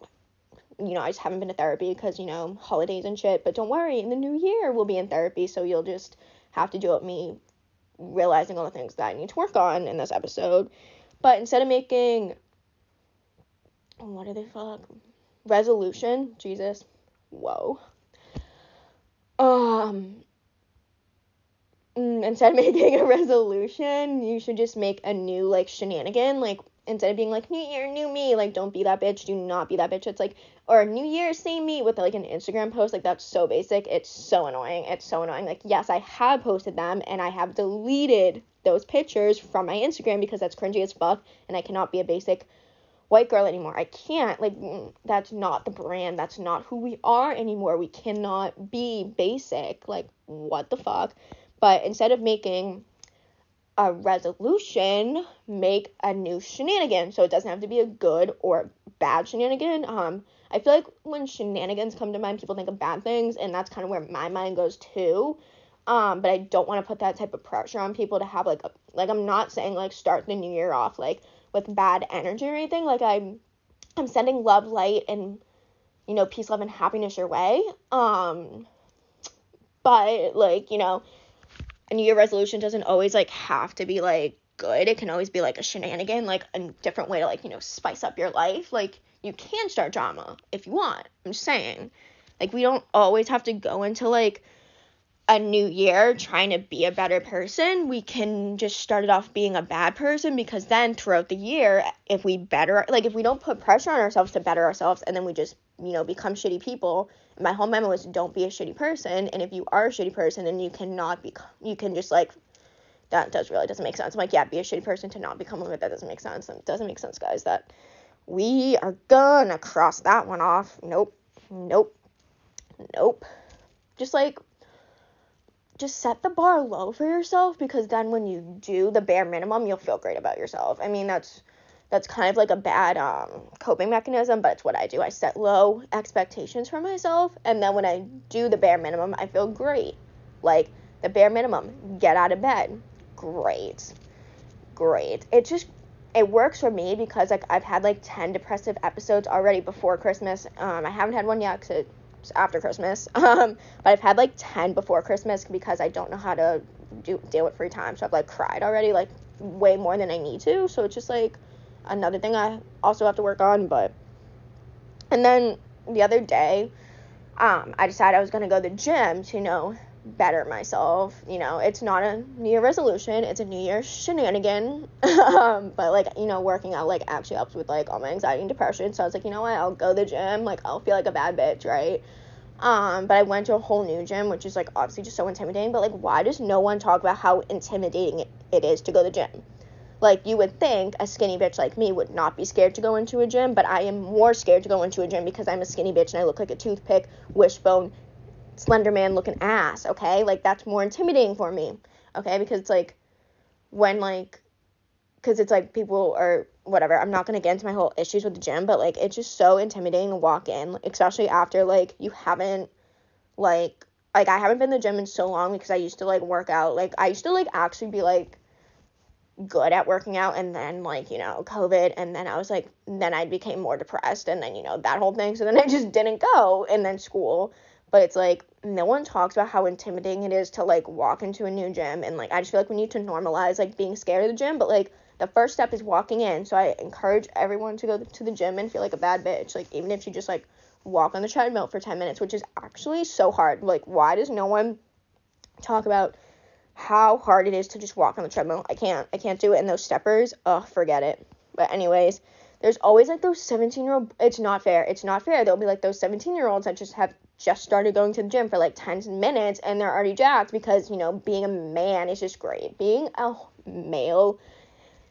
you 0.79 0.95
know, 0.95 1.01
I 1.01 1.09
just 1.09 1.19
haven't 1.21 1.41
been 1.41 1.49
to 1.49 1.55
therapy 1.55 1.93
because, 1.93 2.21
you 2.21 2.27
know, 2.27 2.57
holidays 2.61 3.05
and 3.05 3.19
shit. 3.19 3.43
But 3.45 3.55
don't 3.57 3.69
worry, 3.69 3.99
in 3.99 4.11
the 4.11 4.17
new 4.17 4.39
year 4.39 4.73
we'll 4.73 4.85
be 4.85 4.97
in 4.97 5.09
therapy, 5.09 5.47
so 5.49 5.65
you'll 5.65 5.83
just 5.83 6.17
have 6.51 6.71
to 6.71 6.79
do 6.79 6.95
it 6.95 7.05
me 7.05 7.37
realizing 7.99 8.57
all 8.57 8.65
the 8.65 8.71
things 8.71 8.95
that 8.95 9.07
I 9.07 9.13
need 9.13 9.29
to 9.31 9.37
work 9.37 9.57
on 9.57 9.89
in 9.89 9.97
this 9.97 10.13
episode. 10.13 10.71
But 11.21 11.39
instead 11.39 11.63
of 11.63 11.69
making 11.69 12.35
what 13.99 14.29
are 14.29 14.35
they 14.35 14.45
fuck? 14.45 14.81
Resolution, 15.47 16.35
Jesus. 16.39 16.85
Whoa. 17.31 17.81
Um 19.39 20.23
mm, 21.97 22.25
instead 22.25 22.53
of 22.53 22.57
making 22.65 23.01
a 23.01 23.05
resolution, 23.05 24.23
you 24.23 24.41
should 24.41 24.57
just 24.57 24.77
make 24.77 25.01
a 25.05 25.13
new 25.13 25.45
like 25.45 25.69
shenanigan. 25.69 26.41
Like 26.41 26.61
instead 26.89 27.11
of 27.11 27.17
being 27.17 27.31
like 27.31 27.51
new 27.51 27.61
year, 27.61 27.87
new 27.87 28.09
me, 28.09 28.35
like 28.35 28.55
don't 28.55 28.73
be 28.73 28.85
that 28.85 29.01
bitch. 29.01 29.25
Do 29.25 29.35
not 29.35 29.69
be 29.69 29.77
that 29.77 29.91
bitch. 29.91 30.07
It's 30.07 30.21
like 30.21 30.35
or 30.67 30.85
new 30.85 31.05
year, 31.05 31.33
same 31.35 31.65
me 31.67 31.83
with 31.83 31.99
like 31.99 32.15
an 32.15 32.25
Instagram 32.25 32.73
post. 32.73 32.93
Like 32.93 33.03
that's 33.03 33.25
so 33.25 33.47
basic. 33.47 33.87
It's 33.87 34.09
so 34.09 34.47
annoying. 34.47 34.85
It's 34.85 35.05
so 35.05 35.23
annoying. 35.23 35.45
Like 35.45 35.61
yes, 35.65 35.91
I 35.91 35.99
have 36.01 36.43
posted 36.43 36.77
them 36.77 37.03
and 37.07 37.23
I 37.23 37.29
have 37.29 37.55
deleted 37.55 38.43
those 38.65 38.85
pictures 38.85 39.39
from 39.39 39.67
my 39.67 39.75
Instagram 39.75 40.21
because 40.21 40.41
that's 40.41 40.57
cringy 40.57 40.83
as 40.83 40.93
fuck 40.93 41.23
and 41.49 41.57
I 41.57 41.63
cannot 41.63 41.93
be 41.93 42.01
a 42.01 42.05
basic 42.05 42.47
white 43.09 43.29
girl 43.29 43.47
anymore. 43.47 43.77
I 43.79 43.85
can't. 43.85 44.41
Like, 44.41 44.55
mm, 44.55 44.93
that's 45.05 45.33
not 45.33 45.65
the 45.65 45.71
brand. 45.71 46.19
That's 46.19 46.39
not 46.39 46.65
who 46.65 46.77
we 46.77 46.99
are 47.03 47.33
anymore. 47.33 47.77
We 47.77 47.89
cannot 47.89 48.71
be 48.71 49.13
basic. 49.17 49.89
Like, 49.89 50.09
what 50.27 50.71
the 50.71 50.77
fuck? 50.77 51.15
But 51.61 51.85
instead 51.85 52.13
of 52.13 52.21
making 52.21 52.85
a 53.79 53.93
resolution, 53.93 55.25
make 55.47 55.95
a 56.03 56.13
new 56.13 56.41
shenanigan. 56.41 57.13
So 57.13 57.23
it 57.23 57.31
doesn't 57.31 57.49
have 57.49 57.61
to 57.61 57.69
be 57.69 57.79
a 57.79 57.87
good 57.87 58.33
or 58.41 58.71
bad 58.99 59.29
shenanigan. 59.29 59.85
Um, 59.87 60.25
I 60.51 60.59
feel 60.59 60.75
like 60.75 60.87
when 61.05 61.27
shenanigans 61.27 61.95
come 61.95 62.13
to 62.13 62.19
mind, 62.19 62.41
people 62.41 62.57
think 62.57 62.69
of 62.69 62.79
bad 62.79 63.05
things, 63.05 63.37
and 63.37 63.55
that's 63.55 63.71
kind 63.71 63.85
of 63.85 63.91
where 63.91 64.01
my 64.01 64.29
mind 64.29 64.57
goes 64.57 64.77
too. 64.77 65.39
Um, 65.87 66.21
but 66.21 66.31
I 66.31 66.39
don't 66.39 66.69
want 66.69 66.85
to 66.85 66.87
put 66.87 66.99
that 66.99 67.17
type 67.17 67.33
of 67.33 67.45
pressure 67.45 67.79
on 67.79 67.95
people 67.95 68.19
to 68.19 68.25
have 68.25 68.47
like 68.47 68.63
a, 68.65 68.71
like 68.93 69.09
I'm 69.09 69.25
not 69.25 69.53
saying 69.53 69.75
like 69.75 69.93
start 69.93 70.27
the 70.27 70.35
new 70.35 70.53
year 70.53 70.73
off 70.73 70.99
like 70.99 71.23
with 71.55 71.75
bad 71.75 72.05
energy 72.11 72.47
or 72.47 72.55
anything. 72.55 72.85
Like 72.85 73.01
I'm 73.01 73.39
I'm 73.97 74.09
sending 74.09 74.43
love, 74.43 74.67
light, 74.67 75.05
and 75.09 75.39
you 76.07 76.15
know, 76.15 76.27
peace, 76.27 76.51
love, 76.51 76.61
and 76.61 76.71
happiness 76.71 77.17
your 77.17 77.29
way. 77.29 77.63
Um, 77.93 78.67
but 79.83 80.35
like 80.35 80.71
you 80.71 80.79
know, 80.79 81.03
a 81.91 81.95
New 81.95 82.05
Year 82.05 82.17
resolution 82.17 82.61
doesn't 82.61 82.85
always 82.85 83.15
like 83.15 83.31
have 83.31 83.75
to 83.77 83.87
be 83.87 84.01
like 84.01 84.39
good. 84.57 84.89
It 84.89 84.99
can 84.99 85.11
always 85.11 85.31
be 85.31 85.41
like 85.41 85.59
a 85.59 85.63
shenanigan, 85.63 86.27
like 86.27 86.45
a 86.55 86.69
different 86.83 87.11
way 87.11 87.21
to 87.21 87.27
like 87.27 87.45
you 87.45 87.51
know 87.51 87.61
spice 87.61 88.05
up 88.05 88.19
your 88.19 88.31
life. 88.31 88.73
Like 88.73 89.01
you 89.23 89.33
can 89.33 89.69
start 89.69 89.93
drama 89.93 90.37
if 90.53 90.67
you 90.67 90.73
want. 90.73 91.09
I'm 91.25 91.33
just 91.33 91.45
saying, 91.45 91.91
like 92.41 92.53
we 92.53 92.63
don't 92.63 92.85
always 92.93 93.29
have 93.29 93.45
to 93.45 93.53
go 93.53 93.83
into 93.83 94.09
like 94.09 94.43
a 95.29 95.39
new 95.39 95.67
year 95.67 96.15
trying 96.15 96.51
to 96.51 96.59
be 96.59 96.87
a 96.87 96.93
better 96.93 97.21
person, 97.21 97.87
we 97.89 98.01
can 98.01 98.57
just 98.57 98.81
start 98.81 99.05
it 99.05 99.11
off 99.11 99.35
being 99.35 99.57
a 99.57 99.63
bad 99.63 99.95
person 99.95 100.35
because 100.35 100.67
then 100.67 100.95
throughout 100.95 101.29
the 101.29 101.37
year, 101.37 101.85
if 102.07 102.25
we 102.25 102.39
better, 102.39 102.87
like 102.89 103.05
if 103.05 103.13
we 103.13 103.23
don't 103.23 103.41
put 103.41 103.61
pressure 103.61 103.91
on 103.91 104.01
ourselves 104.01 104.33
to 104.33 104.41
better 104.41 104.65
ourselves 104.65 105.03
and 105.03 105.15
then 105.15 105.27
we 105.27 105.35
just, 105.35 105.55
you 105.83 105.93
know, 105.93 106.05
become 106.05 106.35
shitty 106.35 106.61
people, 106.63 107.11
my 107.41 107.53
whole 107.53 107.67
memo 107.67 107.91
is 107.93 108.05
don't 108.05 108.35
be 108.35 108.45
a 108.45 108.49
shitty 108.49 108.75
person. 108.75 109.29
And 109.29 109.43
if 109.43 109.53
you 109.53 109.65
are 109.69 109.87
a 109.87 109.91
shitty 109.91 110.13
person, 110.13 110.45
then 110.45 110.59
you 110.59 110.71
cannot 110.71 111.23
be, 111.23 111.33
you 111.63 111.77
can 111.77 111.95
just 111.95 112.11
like, 112.11 112.33
that 113.11 113.33
does 113.33 113.51
really 113.51 113.67
doesn't 113.67 113.85
make 113.85 113.97
sense. 113.97 114.15
I'm 114.15 114.19
like, 114.19 114.33
yeah, 114.33 114.45
be 114.45 114.59
a 114.59 114.63
shitty 114.63 114.85
person 114.85 115.09
to 115.11 115.19
not 115.19 115.39
become 115.39 115.61
one, 115.61 115.71
but 115.71 115.81
that 115.81 115.91
doesn't 115.91 116.09
make 116.09 116.21
sense. 116.21 116.49
It 116.49 116.67
doesn't 116.67 116.87
make 116.87 116.99
sense, 116.99 117.19
guys, 117.19 117.45
that 117.45 117.73
we 118.27 118.77
are 118.83 118.97
gonna 119.09 119.59
cross 119.59 120.01
that 120.01 120.27
one 120.27 120.41
off. 120.41 120.79
Nope. 120.83 121.15
Nope. 121.51 121.97
Nope. 122.95 123.25
Just 123.97 124.15
like 124.15 124.39
just 125.79 126.01
set 126.01 126.23
the 126.23 126.31
bar 126.31 126.61
low 126.61 126.93
for 126.93 127.05
yourself 127.05 127.59
because 127.59 127.87
then 127.87 128.11
when 128.11 128.27
you 128.27 128.59
do 128.61 128.91
the 128.91 129.01
bare 129.01 129.25
minimum, 129.25 129.67
you'll 129.67 129.77
feel 129.77 129.97
great 129.97 130.19
about 130.19 130.37
yourself. 130.37 130.79
I 130.83 130.89
mean, 130.89 131.07
that's 131.07 131.43
that's 131.91 132.07
kind 132.07 132.29
of 132.29 132.37
like 132.37 132.51
a 132.51 132.57
bad 132.57 132.97
um, 132.97 133.29
coping 133.59 133.91
mechanism, 133.91 134.41
but 134.41 134.53
it's 134.53 134.65
what 134.65 134.77
I 134.77 134.87
do. 134.87 135.01
I 135.01 135.09
set 135.09 135.37
low 135.37 135.83
expectations 135.93 136.69
for 136.69 136.81
myself, 136.81 137.33
and 137.45 137.63
then 137.63 137.75
when 137.75 137.87
I 137.87 138.05
do 138.29 138.49
the 138.49 138.57
bare 138.57 138.79
minimum, 138.79 139.15
I 139.19 139.27
feel 139.27 139.47
great. 139.47 139.95
Like 140.43 140.71
the 141.03 141.09
bare 141.09 141.31
minimum, 141.31 141.99
get 141.99 142.17
out 142.17 142.33
of 142.33 142.43
bed, 142.43 142.81
great, 143.17 143.93
great. 144.75 145.27
It 145.33 145.47
just 145.47 145.67
it 146.15 146.29
works 146.29 146.61
for 146.61 146.71
me 146.71 146.95
because 146.95 147.31
like 147.31 147.45
I've 147.51 147.65
had 147.65 147.83
like 147.83 148.01
ten 148.03 148.33
depressive 148.33 148.77
episodes 148.83 149.27
already 149.27 149.61
before 149.61 149.97
Christmas. 149.97 150.47
Um, 150.59 150.85
I 150.85 150.91
haven't 150.91 151.15
had 151.15 151.27
one 151.27 151.41
yet 151.41 151.61
because 151.61 151.87
after 152.35 152.61
Christmas. 152.61 153.09
Um, 153.19 153.57
but 153.83 153.91
I've 153.91 154.01
had 154.01 154.17
like 154.17 154.33
10 154.37 154.73
before 154.75 155.03
Christmas 155.03 155.45
because 155.45 155.81
I 155.81 155.89
don't 155.89 156.11
know 156.11 156.17
how 156.17 156.35
to 156.35 156.63
do 157.03 157.21
deal 157.31 157.45
with 157.45 157.57
free 157.57 157.69
time. 157.69 157.97
So 157.97 158.07
I've 158.07 158.13
like 158.13 158.27
cried 158.27 158.63
already, 158.63 158.93
like 158.93 159.11
way 159.39 159.77
more 159.77 159.99
than 159.99 160.11
I 160.11 160.19
need 160.19 160.41
to. 160.43 160.69
So 160.69 160.85
it's 160.85 160.95
just 160.95 161.11
like 161.11 161.37
another 161.89 162.19
thing 162.19 162.37
I 162.37 162.61
also 162.83 163.07
have 163.07 163.17
to 163.17 163.23
work 163.23 163.41
on. 163.41 163.67
But, 163.67 163.93
and 165.11 165.25
then 165.25 165.57
the 165.89 166.03
other 166.03 166.21
day, 166.21 166.71
um, 167.39 167.75
I 167.79 167.87
decided 167.87 168.17
I 168.17 168.21
was 168.21 168.31
to 168.31 168.41
go 168.41 168.61
to 168.61 168.69
the 168.69 168.75
gym 168.75 169.23
to, 169.23 169.37
you 169.37 169.43
know, 169.43 169.77
better 170.05 170.45
myself. 170.45 171.23
You 171.29 171.39
know, 171.39 171.59
it's 171.59 171.83
not 171.83 172.03
a 172.03 172.25
New 172.37 172.51
Year 172.51 172.61
resolution, 172.61 173.25
it's 173.25 173.41
a 173.41 173.45
New 173.45 173.61
Year 173.61 173.83
shenanigan. 173.83 174.89
um, 175.03 175.73
but 175.77 175.93
like, 175.93 176.07
you 176.17 176.27
know, 176.27 176.41
working 176.41 176.75
out 176.75 176.87
like 176.87 177.03
actually 177.09 177.37
helps 177.37 177.55
with 177.55 177.69
like 177.69 177.91
all 177.91 178.01
my 178.01 178.11
anxiety 178.11 178.41
and 178.41 178.49
depression. 178.49 178.93
So 178.93 179.03
I 179.03 179.07
was 179.07 179.15
like, 179.15 179.25
you 179.25 179.31
know 179.31 179.43
what, 179.43 179.53
I'll 179.53 179.75
go 179.75 179.95
to 179.95 180.03
the 180.03 180.07
gym, 180.07 180.45
like 180.45 180.61
I'll 180.65 180.81
feel 180.81 180.95
like 180.95 181.07
a 181.07 181.13
bad 181.13 181.37
bitch, 181.37 181.65
right? 181.67 182.03
Um, 182.61 183.07
but 183.07 183.17
I 183.17 183.23
went 183.23 183.47
to 183.47 183.55
a 183.55 183.59
whole 183.59 183.85
new 183.85 184.05
gym, 184.05 184.29
which 184.29 184.45
is 184.45 184.57
like 184.57 184.69
obviously 184.75 185.05
just 185.05 185.17
so 185.17 185.29
intimidating. 185.29 185.73
But 185.73 185.81
like, 185.81 185.93
why 185.93 186.23
does 186.23 186.41
no 186.41 186.61
one 186.61 186.79
talk 186.79 187.01
about 187.01 187.19
how 187.19 187.41
intimidating 187.41 188.25
it 188.53 188.65
is 188.65 188.81
to 188.83 188.93
go 188.93 189.05
to 189.05 189.11
the 189.11 189.11
gym? 189.11 189.43
Like, 190.01 190.27
you 190.27 190.37
would 190.37 190.61
think 190.61 190.95
a 191.01 191.07
skinny 191.07 191.39
bitch 191.39 191.59
like 191.59 191.77
me 191.77 191.91
would 191.91 192.11
not 192.11 192.37
be 192.37 192.45
scared 192.45 192.75
to 192.77 192.81
go 192.81 192.97
into 192.97 193.21
a 193.21 193.27
gym, 193.27 193.55
but 193.55 193.67
I 193.67 193.83
am 193.83 194.01
more 194.01 194.33
scared 194.33 194.63
to 194.63 194.69
go 194.69 194.83
into 194.83 195.03
a 195.03 195.09
gym 195.09 195.25
because 195.25 195.49
I'm 195.49 195.61
a 195.61 195.67
skinny 195.67 195.93
bitch 195.93 196.15
and 196.15 196.21
I 196.21 196.25
look 196.25 196.39
like 196.39 196.51
a 196.51 196.57
toothpick, 196.57 197.09
wishbone, 197.35 197.93
slender 198.57 198.93
man 198.93 199.15
looking 199.15 199.37
ass, 199.41 199.87
okay? 199.87 200.25
Like 200.25 200.43
that's 200.43 200.67
more 200.67 200.83
intimidating 200.83 201.35
for 201.35 201.51
me, 201.51 201.79
okay? 202.15 202.39
Because 202.39 202.61
it's 202.61 202.71
like 202.71 202.97
when 203.71 204.01
like 204.01 204.41
because 205.17 205.41
it's 205.41 205.51
like 205.51 205.73
people 205.73 206.15
are 206.17 206.47
whatever. 206.65 206.99
I'm 206.99 207.11
not 207.11 207.27
gonna 207.27 207.41
get 207.41 207.53
into 207.53 207.67
my 207.67 207.73
whole 207.73 207.93
issues 207.97 208.25
with 208.25 208.35
the 208.35 208.41
gym, 208.41 208.67
but 208.67 208.79
like 208.79 208.97
it's 208.97 209.17
just 209.17 209.37
so 209.37 209.59
intimidating 209.59 210.11
to 210.11 210.17
walk 210.17 210.49
in, 210.49 210.79
especially 210.85 211.29
after 211.29 211.65
like 211.65 211.95
you 211.99 212.11
haven't 212.11 212.71
like 213.37 213.85
like 214.15 214.29
I 214.29 214.39
haven't 214.39 214.59
been 214.59 214.71
to 214.71 214.77
the 214.77 214.83
gym 214.83 214.99
in 214.99 215.07
so 215.07 215.29
long 215.29 215.53
because 215.53 215.71
I 215.71 215.77
used 215.77 215.99
to 215.99 216.05
like 216.05 216.23
work 216.23 216.51
out. 216.51 216.77
Like 216.77 216.95
I 216.99 217.09
used 217.09 217.25
to 217.25 217.33
like 217.33 217.49
actually 217.53 217.91
be 217.91 218.03
like 218.03 218.39
good 219.47 219.73
at 219.73 219.87
working 219.87 220.17
out 220.17 220.37
and 220.37 220.55
then 220.55 220.83
like 220.83 221.11
you 221.11 221.19
know 221.19 221.45
covid 221.47 221.93
and 221.97 222.15
then 222.15 222.27
i 222.27 222.37
was 222.37 222.51
like 222.51 222.69
then 222.87 223.15
i 223.15 223.25
became 223.25 223.61
more 223.61 223.77
depressed 223.77 224.29
and 224.29 224.43
then 224.43 224.57
you 224.57 224.63
know 224.63 224.79
that 224.79 224.99
whole 224.99 225.15
thing 225.15 225.37
so 225.37 225.45
then 225.45 225.57
i 225.59 225.67
just 225.67 225.93
didn't 225.93 226.21
go 226.35 226.67
and 226.69 226.85
then 226.85 226.99
school 226.99 227.53
but 227.91 228.03
it's 228.03 228.17
like 228.17 228.45
no 228.65 228.85
one 228.85 229.05
talks 229.05 229.37
about 229.37 229.49
how 229.49 229.67
intimidating 229.67 230.25
it 230.25 230.33
is 230.33 230.51
to 230.51 230.65
like 230.65 230.89
walk 230.89 231.23
into 231.23 231.47
a 231.47 231.51
new 231.51 231.71
gym 231.71 232.03
and 232.03 232.17
like 232.17 232.33
I 232.33 232.41
just 232.41 232.51
feel 232.51 232.61
like 232.61 232.71
we 232.71 232.77
need 232.77 232.91
to 232.93 232.99
normalize 232.99 233.59
like 233.59 233.77
being 233.77 233.97
scared 233.97 234.25
of 234.25 234.31
the 234.31 234.37
gym, 234.37 234.59
but 234.59 234.69
like 234.69 234.93
the 235.19 235.27
first 235.27 235.55
step 235.55 235.73
is 235.73 235.83
walking 235.83 236.21
in. 236.21 236.45
So 236.45 236.57
I 236.57 236.75
encourage 236.79 237.29
everyone 237.35 237.77
to 237.79 237.87
go 237.87 237.99
to 237.99 238.25
the 238.25 238.31
gym 238.31 238.59
and 238.59 238.71
feel 238.71 238.83
like 238.83 238.93
a 238.93 238.99
bad 238.99 239.25
bitch. 239.25 239.55
Like 239.55 239.73
even 239.73 239.91
if 239.91 240.07
you 240.07 240.13
just 240.13 240.29
like 240.29 240.47
walk 240.85 241.15
on 241.15 241.23
the 241.23 241.29
treadmill 241.29 241.67
for 241.67 241.81
10 241.81 241.99
minutes, 241.99 242.21
which 242.21 242.35
is 242.35 242.43
actually 242.63 243.05
so 243.05 243.31
hard. 243.31 243.63
Like 243.63 243.87
why 243.87 244.17
does 244.17 244.31
no 244.31 244.47
one 244.47 244.79
talk 245.63 245.87
about 245.87 246.17
how 246.79 247.19
hard 247.19 247.47
it 247.47 247.55
is 247.55 247.69
to 247.69 247.79
just 247.79 247.97
walk 247.97 248.19
on 248.19 248.25
the 248.25 248.31
treadmill? 248.31 248.65
I 248.71 248.75
can't. 248.75 249.07
I 249.13 249.19
can't 249.19 249.41
do 249.41 249.53
it 249.53 249.59
in 249.59 249.67
those 249.67 249.85
steppers. 249.85 250.33
Oh, 250.47 250.61
forget 250.61 251.03
it. 251.03 251.27
But 251.55 251.73
anyways, 251.73 252.21
there's 252.61 252.77
always 252.79 253.09
like 253.09 253.21
those 253.21 253.43
17 253.43 253.85
year 253.85 253.95
old 253.95 254.13
it's 254.19 254.41
not 254.41 254.65
fair 254.65 254.83
it's 254.83 255.05
not 255.05 255.23
fair 255.23 255.45
there'll 255.45 255.61
be 255.61 255.65
like 255.65 255.81
those 255.81 256.01
17 256.01 256.35
year 256.35 256.49
olds 256.49 256.65
that 256.65 256.77
just 256.77 256.93
have 256.95 257.15
just 257.39 257.63
started 257.63 257.95
going 257.95 258.13
to 258.13 258.23
the 258.23 258.29
gym 258.29 258.49
for 258.49 258.59
like 258.59 258.75
10 258.75 259.21
minutes 259.21 259.61
and 259.61 259.81
they're 259.81 259.95
already 259.95 260.15
jacked 260.15 260.51
because, 260.53 260.91
you 260.91 260.97
know, 260.97 261.13
being 261.13 261.45
a 261.45 261.49
man 261.49 262.09
is 262.09 262.21
just 262.21 262.39
great. 262.39 262.77
Being 262.79 263.09
a 263.17 263.35
male 263.65 264.39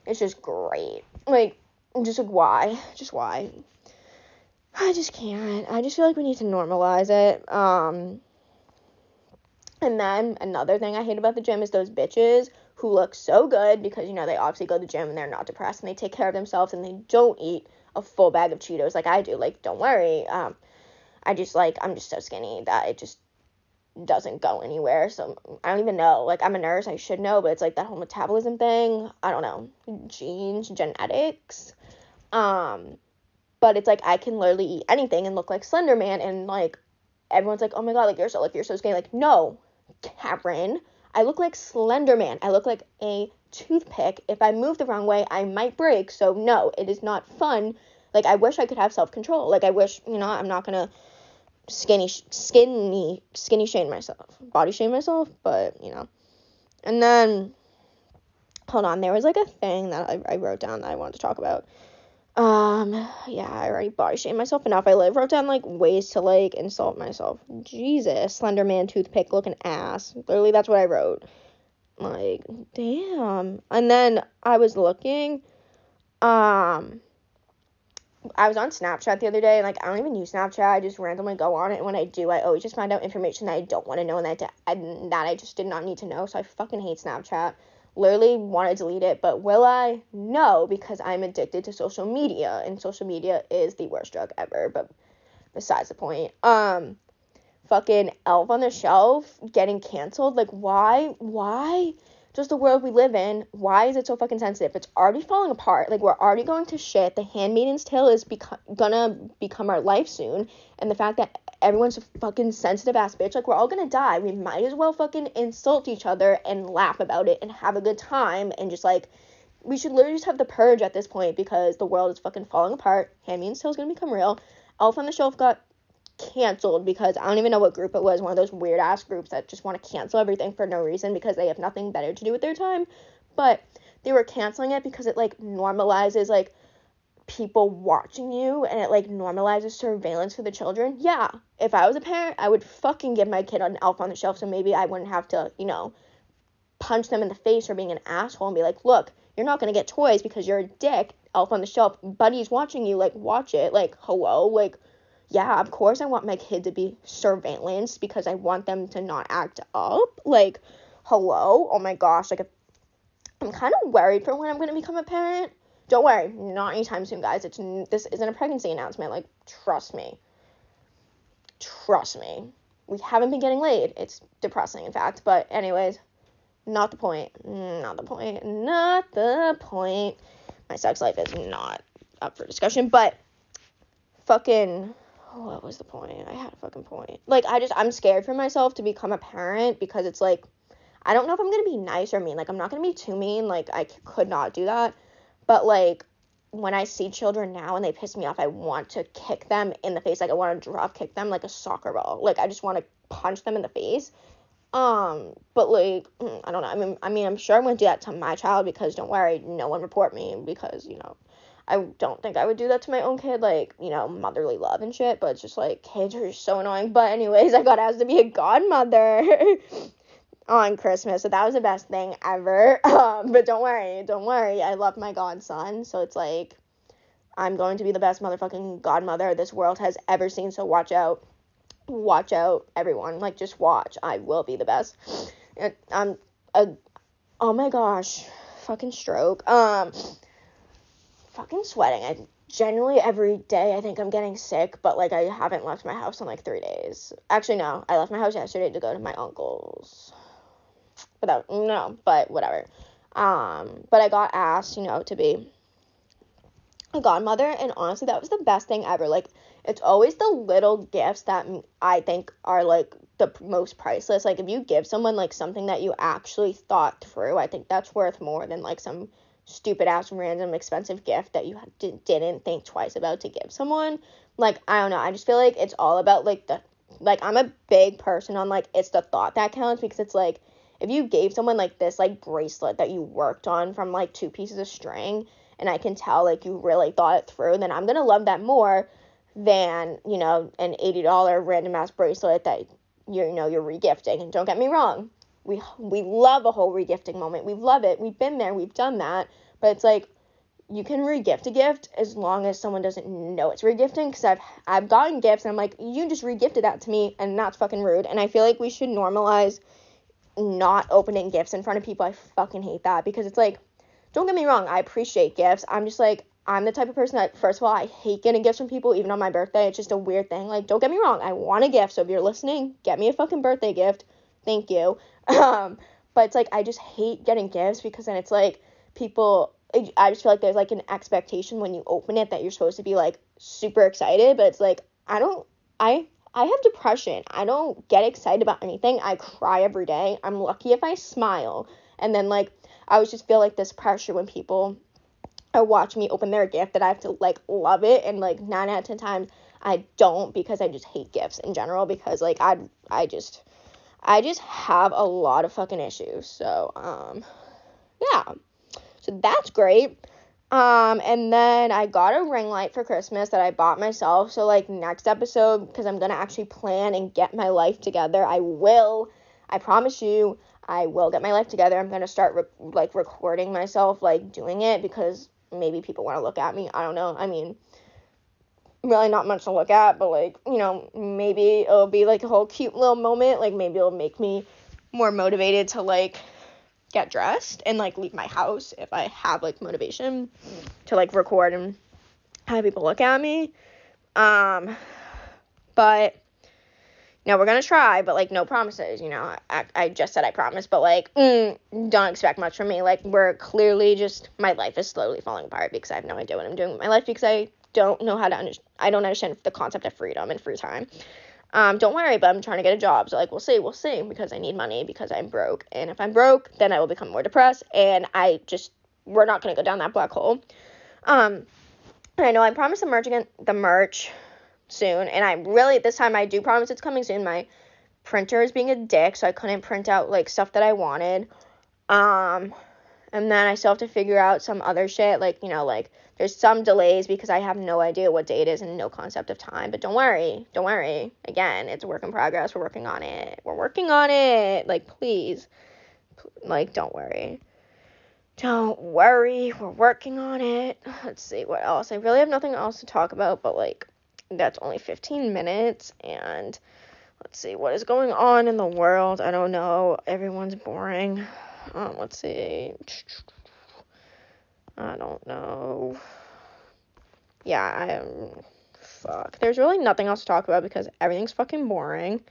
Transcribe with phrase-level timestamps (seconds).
[0.05, 1.03] is just great.
[1.25, 1.57] Like,
[2.03, 2.77] just like, why?
[2.95, 3.49] Just why?
[4.75, 5.65] I just can't.
[5.71, 7.51] I just feel like we need to normalize it.
[7.51, 8.19] Um,
[9.81, 13.47] and then another thing I hate about the gym is those bitches who look so
[13.47, 15.89] good because, you know, they obviously go to the gym and they're not depressed and
[15.89, 19.07] they take care of themselves and they don't eat a full bag of Cheetos like
[19.07, 19.35] I do.
[19.35, 20.25] Like, don't worry.
[20.27, 20.55] Um,
[21.23, 23.19] I just like I'm just so skinny that it just
[24.05, 25.09] doesn't go anywhere.
[25.09, 26.23] So I don't even know.
[26.23, 29.09] Like I'm a nurse, I should know, but it's like that whole metabolism thing.
[29.21, 29.69] I don't know.
[30.07, 31.73] Genes, genetics.
[32.31, 32.97] Um
[33.59, 36.77] but it's like I can literally eat anything and look like Slender Man and like
[37.31, 39.57] everyone's like, "Oh my god, like you're so like you're so skinny." Like, "No,
[40.01, 40.79] Karen,
[41.13, 42.37] I look like Slender Man.
[42.41, 44.21] I look like a toothpick.
[44.27, 46.11] If I move the wrong way, I might break.
[46.11, 47.75] So no, it is not fun.
[48.13, 49.49] Like I wish I could have self-control.
[49.49, 50.89] Like I wish, you know, I'm not to
[51.69, 56.07] skinny skinny skinny shame myself body shame myself but you know
[56.83, 57.53] and then
[58.69, 61.13] hold on there was like a thing that I, I wrote down that i wanted
[61.13, 61.65] to talk about
[62.37, 62.93] um
[63.27, 66.53] yeah i already body shame myself enough i live wrote down like ways to like
[66.55, 71.25] insult myself jesus slender man toothpick looking ass literally that's what i wrote
[71.99, 72.41] like
[72.75, 75.41] damn and then i was looking
[76.21, 77.01] um
[78.35, 80.65] I was on Snapchat the other day, and like I don't even use Snapchat.
[80.65, 83.03] I just randomly go on it, and when I do, I always just find out
[83.03, 85.99] information that I don't want to know, and that that I just did not need
[85.99, 86.25] to know.
[86.25, 87.55] So I fucking hate Snapchat.
[87.97, 90.01] Literally want to delete it, but will I?
[90.13, 94.69] No, because I'm addicted to social media, and social media is the worst drug ever.
[94.73, 94.89] But
[95.53, 96.97] besides the point, um,
[97.67, 100.35] fucking Elf on the Shelf getting canceled.
[100.35, 101.15] Like why?
[101.19, 101.93] Why?
[102.37, 103.45] just the world we live in.
[103.49, 104.75] Why is it so fucking sensitive?
[104.75, 105.89] It's already falling apart.
[105.89, 107.15] Like we're already going to shit.
[107.15, 111.97] The Handmaid's Tale is beco- gonna become our life soon, and the fact that everyone's
[111.97, 114.19] a fucking sensitive ass bitch, like we're all gonna die.
[114.19, 117.81] We might as well fucking insult each other and laugh about it and have a
[117.81, 119.09] good time and just like.
[119.63, 122.45] We should literally just have the purge at this point because the world is fucking
[122.45, 123.13] falling apart.
[123.25, 124.39] Handmaid's Tale is gonna become real.
[124.79, 125.59] Elf on the Shelf got
[126.17, 129.03] canceled because I don't even know what group it was, one of those weird ass
[129.03, 132.13] groups that just want to cancel everything for no reason because they have nothing better
[132.13, 132.85] to do with their time.
[133.35, 133.63] But
[134.03, 136.55] they were canceling it because it like normalizes like
[137.27, 140.95] people watching you and it like normalizes surveillance for the children.
[140.99, 141.29] Yeah,
[141.59, 144.15] if I was a parent, I would fucking give my kid an elf on the
[144.15, 145.93] shelf so maybe I wouldn't have to, you know,
[146.79, 149.59] punch them in the face for being an asshole and be like, look, you're not
[149.59, 151.97] gonna get toys because you're a dick, elf on the shelf.
[152.01, 154.77] Buddy's watching you, like watch it, like hello, like
[155.29, 159.01] yeah, of course I want my kid to be surveillance because I want them to
[159.01, 160.21] not act up.
[160.23, 160.61] Like,
[161.03, 161.69] hello?
[161.71, 162.49] Oh my gosh, like
[163.41, 165.51] I'm kind of worried for when I'm to become a parent.
[165.89, 167.45] Don't worry, not anytime soon, guys.
[167.45, 167.57] It's
[167.89, 169.11] this isn't a pregnancy announcement.
[169.11, 169.25] Like,
[169.63, 170.17] trust me.
[171.59, 172.51] Trust me.
[172.87, 173.93] We haven't been getting laid.
[173.97, 175.21] It's depressing, in fact.
[175.23, 175.99] But anyways,
[176.65, 177.31] not the point.
[177.45, 178.45] Not the point.
[178.45, 180.17] Not the point.
[180.69, 181.81] My sex life is not
[182.21, 183.15] up for discussion, but
[184.25, 184.93] fucking
[185.33, 186.27] what was the point?
[186.27, 187.19] I had a fucking point.
[187.27, 190.43] Like I just I'm scared for myself to become a parent because it's like
[191.03, 192.37] I don't know if I'm gonna be nice or mean.
[192.37, 193.47] Like I'm not gonna be too mean.
[193.47, 194.93] Like I c- could not do that.
[195.47, 196.05] But like
[196.51, 199.73] when I see children now and they piss me off, I want to kick them
[199.83, 200.21] in the face.
[200.21, 202.19] Like I want to drop kick them like a soccer ball.
[202.21, 204.11] Like I just want to punch them in the face.
[204.73, 206.67] Um, but like mm, I don't know.
[206.67, 209.09] I mean, I mean, I'm sure I'm gonna do that to my child because don't
[209.09, 211.17] worry, no one report me because you know
[211.67, 214.57] I don't think I would do that to my own kid, like, you know, motherly
[214.57, 216.93] love and shit, but it's just like kids are so annoying.
[216.93, 219.57] But anyways, I got asked to be a godmother
[220.47, 222.79] on Christmas, so that was the best thing ever.
[222.97, 226.55] Um, but don't worry, don't worry, I love my godson, so it's like
[227.37, 230.91] I'm going to be the best motherfucking godmother this world has ever seen, so watch
[230.91, 231.23] out.
[231.87, 233.19] Watch out, everyone.
[233.19, 233.97] Like just watch.
[234.01, 234.97] I will be the best.
[235.91, 236.17] I'm
[236.53, 236.69] a
[237.39, 238.25] oh my gosh,
[238.65, 239.47] fucking stroke.
[239.47, 239.93] Um
[241.33, 242.03] fucking sweating.
[242.03, 242.17] I
[242.49, 246.19] generally every day I think I'm getting sick, but like I haven't left my house
[246.19, 247.13] in like three days.
[247.29, 250.11] Actually, no, I left my house yesterday to go to my uncle's.
[251.21, 252.65] But no, but whatever.
[253.15, 255.51] Um, but I got asked, you know, to be
[256.93, 259.07] a godmother, and honestly, that was the best thing ever.
[259.07, 259.27] Like,
[259.65, 261.47] it's always the little gifts that
[261.81, 264.25] I think are like the most priceless.
[264.25, 267.95] Like, if you give someone like something that you actually thought through, I think that's
[267.95, 269.09] worth more than like some
[269.45, 273.99] stupid ass random expensive gift that you didn't think twice about to give someone.
[274.37, 274.97] Like, I don't know.
[274.97, 276.61] I just feel like it's all about like the
[276.99, 280.39] like I'm a big person on like it's the thought that counts because it's like
[280.79, 284.29] if you gave someone like this like bracelet that you worked on from like two
[284.29, 285.25] pieces of string
[285.59, 288.41] and I can tell like you really thought it through, then I'm to love that
[288.41, 288.87] more
[289.35, 292.61] than, you know, an $80 random ass bracelet that
[293.09, 294.21] you're, know, you're regifting.
[294.21, 295.09] And don't get me wrong,
[295.43, 297.45] we we love a whole regifting moment.
[297.45, 297.99] We love it.
[297.99, 298.53] We've been there.
[298.53, 299.29] We've done that.
[299.61, 300.09] But it's like
[300.69, 304.09] you can regift a gift as long as someone doesn't know it's regifting.
[304.09, 307.39] Because I've I've gotten gifts and I'm like, you just regifted that to me, and
[307.39, 308.05] that's fucking rude.
[308.05, 309.59] And I feel like we should normalize
[310.37, 312.05] not opening gifts in front of people.
[312.05, 313.59] I fucking hate that because it's like,
[314.13, 315.65] don't get me wrong, I appreciate gifts.
[315.67, 318.41] I'm just like, I'm the type of person that, first of all, I hate getting
[318.41, 319.67] gifts from people, even on my birthday.
[319.67, 320.47] It's just a weird thing.
[320.47, 321.93] Like, don't get me wrong, I want a gift.
[321.93, 324.05] So if you're listening, get me a fucking birthday gift.
[324.45, 324.97] Thank you.
[325.27, 325.77] Um,
[326.13, 328.63] but it's like, I just hate getting gifts because then it's like
[328.95, 329.53] people,
[329.97, 332.77] I just feel like there's like an expectation when you open it that you're supposed
[332.77, 334.37] to be like super excited.
[334.37, 335.45] But it's like, I don't,
[335.81, 337.23] I, I have depression.
[337.31, 338.99] I don't get excited about anything.
[339.01, 340.19] I cry every day.
[340.23, 341.67] I'm lucky if I smile.
[341.97, 342.51] And then, like,
[342.87, 344.77] I always just feel like this pressure when people
[345.51, 348.39] I watch me open their gift that I have to like love it and like
[348.39, 349.29] nine out of ten times
[349.63, 352.59] I don't because I just hate gifts in general because like I
[352.91, 353.41] I just
[354.03, 356.27] I just have a lot of fucking issues.
[356.27, 357.25] So um
[358.13, 358.33] yeah.
[359.01, 359.97] So that's great.
[360.49, 364.31] Um and then I got a ring light for Christmas that I bought myself.
[364.31, 368.23] So like next episode because I'm going to actually plan and get my life together.
[368.23, 369.09] I will.
[369.49, 370.37] I promise you
[370.67, 371.77] I will get my life together.
[371.77, 376.17] I'm going to start re- like recording myself like doing it because maybe people want
[376.17, 376.69] to look at me.
[376.73, 377.15] I don't know.
[377.17, 377.55] I mean,
[378.83, 382.27] really not much to look at, but like, you know, maybe it'll be like a
[382.27, 383.39] whole cute little moment.
[383.39, 384.45] Like, maybe it'll make me
[384.91, 386.17] more motivated to like
[386.91, 390.29] get dressed and like leave my house if I have like motivation
[390.85, 391.75] to like record and
[392.47, 393.51] have people look at me.
[394.15, 394.75] Um,
[395.75, 396.15] but
[397.27, 399.01] know, we're gonna try, but like no promises.
[399.01, 401.57] You know, I, I just said I promise, but like mm,
[401.89, 402.81] don't expect much from me.
[402.81, 406.37] Like we're clearly just my life is slowly falling apart because I have no idea
[406.37, 408.67] what I'm doing with my life because I don't know how to understand.
[408.79, 410.87] I don't understand the concept of freedom and free time.
[411.53, 413.09] Um, don't worry, but I'm trying to get a job.
[413.09, 415.99] So like we'll see, we'll see because I need money because I'm broke, and if
[415.99, 418.71] I'm broke, then I will become more depressed, and I just
[419.05, 420.43] we're not gonna go down that black hole.
[421.05, 421.45] Um,
[422.17, 424.11] I know I promised the merch again, the merch
[424.69, 425.07] soon.
[425.07, 427.23] And I really, at this time I do promise it's coming soon.
[427.23, 427.47] My
[428.03, 431.27] printer is being a dick, so I couldn't print out like stuff that I wanted.
[431.89, 432.53] Um,
[433.13, 435.19] and then I still have to figure out some other shit.
[435.19, 438.47] Like, you know, like there's some delays because I have no idea what day it
[438.47, 439.71] is and no concept of time.
[439.71, 441.13] But don't worry, don't worry.
[441.25, 442.53] Again, it's a work in progress.
[442.53, 443.39] We're working on it.
[443.43, 444.67] We're working on it.
[444.67, 445.47] Like, please,
[446.43, 447.39] like, don't worry.
[448.37, 450.79] Don't worry, we're working on it.
[451.03, 451.91] Let's see what else.
[451.91, 453.87] I really have nothing else to talk about, but like,
[454.29, 456.59] that's only 15 minutes and
[457.23, 461.25] let's see what is going on in the world i don't know everyone's boring
[461.73, 462.73] um, let's see.
[464.77, 465.97] I don't know.
[467.43, 468.43] Yeah i am
[468.79, 469.39] fuck.
[469.39, 472.21] There's really nothing else to talk about because everything's fucking boring.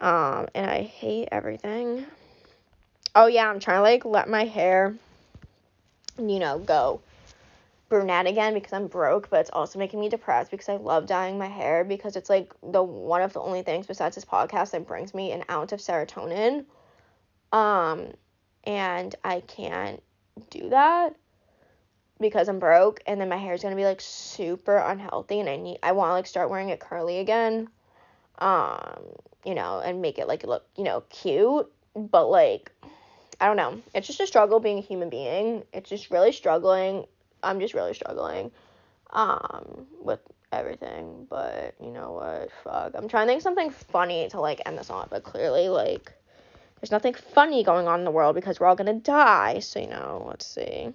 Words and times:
Um 0.00 0.48
and 0.54 0.70
i 0.70 0.82
hate 0.82 1.28
everything. 1.32 2.06
Oh 3.14 3.26
yeah 3.26 3.48
i'm 3.48 3.60
trying 3.60 3.78
to 3.78 3.82
like 3.82 4.04
let 4.04 4.28
my 4.28 4.44
hair 4.44 4.94
you 6.18 6.38
know 6.38 6.58
go 6.58 7.00
brunette 7.92 8.26
again 8.26 8.54
because 8.54 8.72
I'm 8.72 8.86
broke, 8.86 9.28
but 9.28 9.40
it's 9.40 9.50
also 9.52 9.78
making 9.78 10.00
me 10.00 10.08
depressed 10.08 10.50
because 10.50 10.70
I 10.70 10.76
love 10.76 11.04
dyeing 11.04 11.36
my 11.36 11.46
hair 11.46 11.84
because 11.84 12.16
it's 12.16 12.30
like 12.30 12.50
the 12.62 12.82
one 12.82 13.20
of 13.20 13.34
the 13.34 13.40
only 13.40 13.60
things 13.60 13.86
besides 13.86 14.14
this 14.14 14.24
podcast 14.24 14.70
that 14.70 14.86
brings 14.86 15.12
me 15.12 15.30
an 15.32 15.44
ounce 15.50 15.72
of 15.72 15.80
serotonin. 15.80 16.64
Um 17.52 18.12
and 18.64 19.14
I 19.24 19.40
can't 19.40 20.02
do 20.50 20.70
that 20.70 21.14
because 22.20 22.48
I'm 22.48 22.58
broke 22.58 23.00
and 23.06 23.20
then 23.20 23.28
my 23.28 23.36
hair 23.36 23.52
is 23.52 23.62
going 23.62 23.72
to 23.72 23.76
be 23.76 23.84
like 23.84 24.00
super 24.00 24.76
unhealthy 24.76 25.40
and 25.40 25.48
I 25.48 25.56
need 25.56 25.78
I 25.82 25.92
want 25.92 26.10
to 26.10 26.12
like 26.12 26.26
start 26.26 26.50
wearing 26.50 26.70
it 26.70 26.80
curly 26.80 27.18
again. 27.18 27.68
Um, 28.38 29.02
you 29.44 29.54
know, 29.54 29.80
and 29.84 30.00
make 30.00 30.18
it 30.18 30.26
like 30.26 30.44
look, 30.44 30.64
you 30.76 30.84
know, 30.84 31.02
cute, 31.10 31.70
but 31.94 32.28
like 32.28 32.72
I 33.40 33.46
don't 33.46 33.56
know. 33.56 33.82
It's 33.94 34.06
just 34.06 34.20
a 34.20 34.26
struggle 34.26 34.60
being 34.60 34.78
a 34.78 34.82
human 34.82 35.10
being. 35.10 35.64
It's 35.72 35.90
just 35.90 36.10
really 36.10 36.32
struggling 36.32 37.04
I'm 37.42 37.58
just 37.58 37.74
really 37.74 37.94
struggling 37.94 38.52
um 39.10 39.86
with 40.00 40.20
everything. 40.52 41.26
But 41.28 41.74
you 41.82 41.90
know 41.90 42.12
what? 42.12 42.50
Fuck. 42.62 42.92
I'm 42.94 43.08
trying 43.08 43.26
to 43.26 43.32
think 43.32 43.42
something 43.42 43.70
funny 43.70 44.28
to 44.30 44.40
like 44.40 44.62
end 44.64 44.78
this 44.78 44.90
on, 44.90 45.08
but 45.10 45.24
clearly 45.24 45.68
like 45.68 46.12
there's 46.82 46.90
nothing 46.90 47.14
funny 47.14 47.62
going 47.62 47.86
on 47.86 48.00
in 48.00 48.04
the 48.04 48.10
world 48.10 48.34
because 48.34 48.58
we're 48.58 48.66
all 48.66 48.74
gonna 48.74 48.92
die. 48.92 49.60
So 49.60 49.78
you 49.78 49.86
know, 49.86 50.24
let's 50.26 50.44
see. 50.44 50.92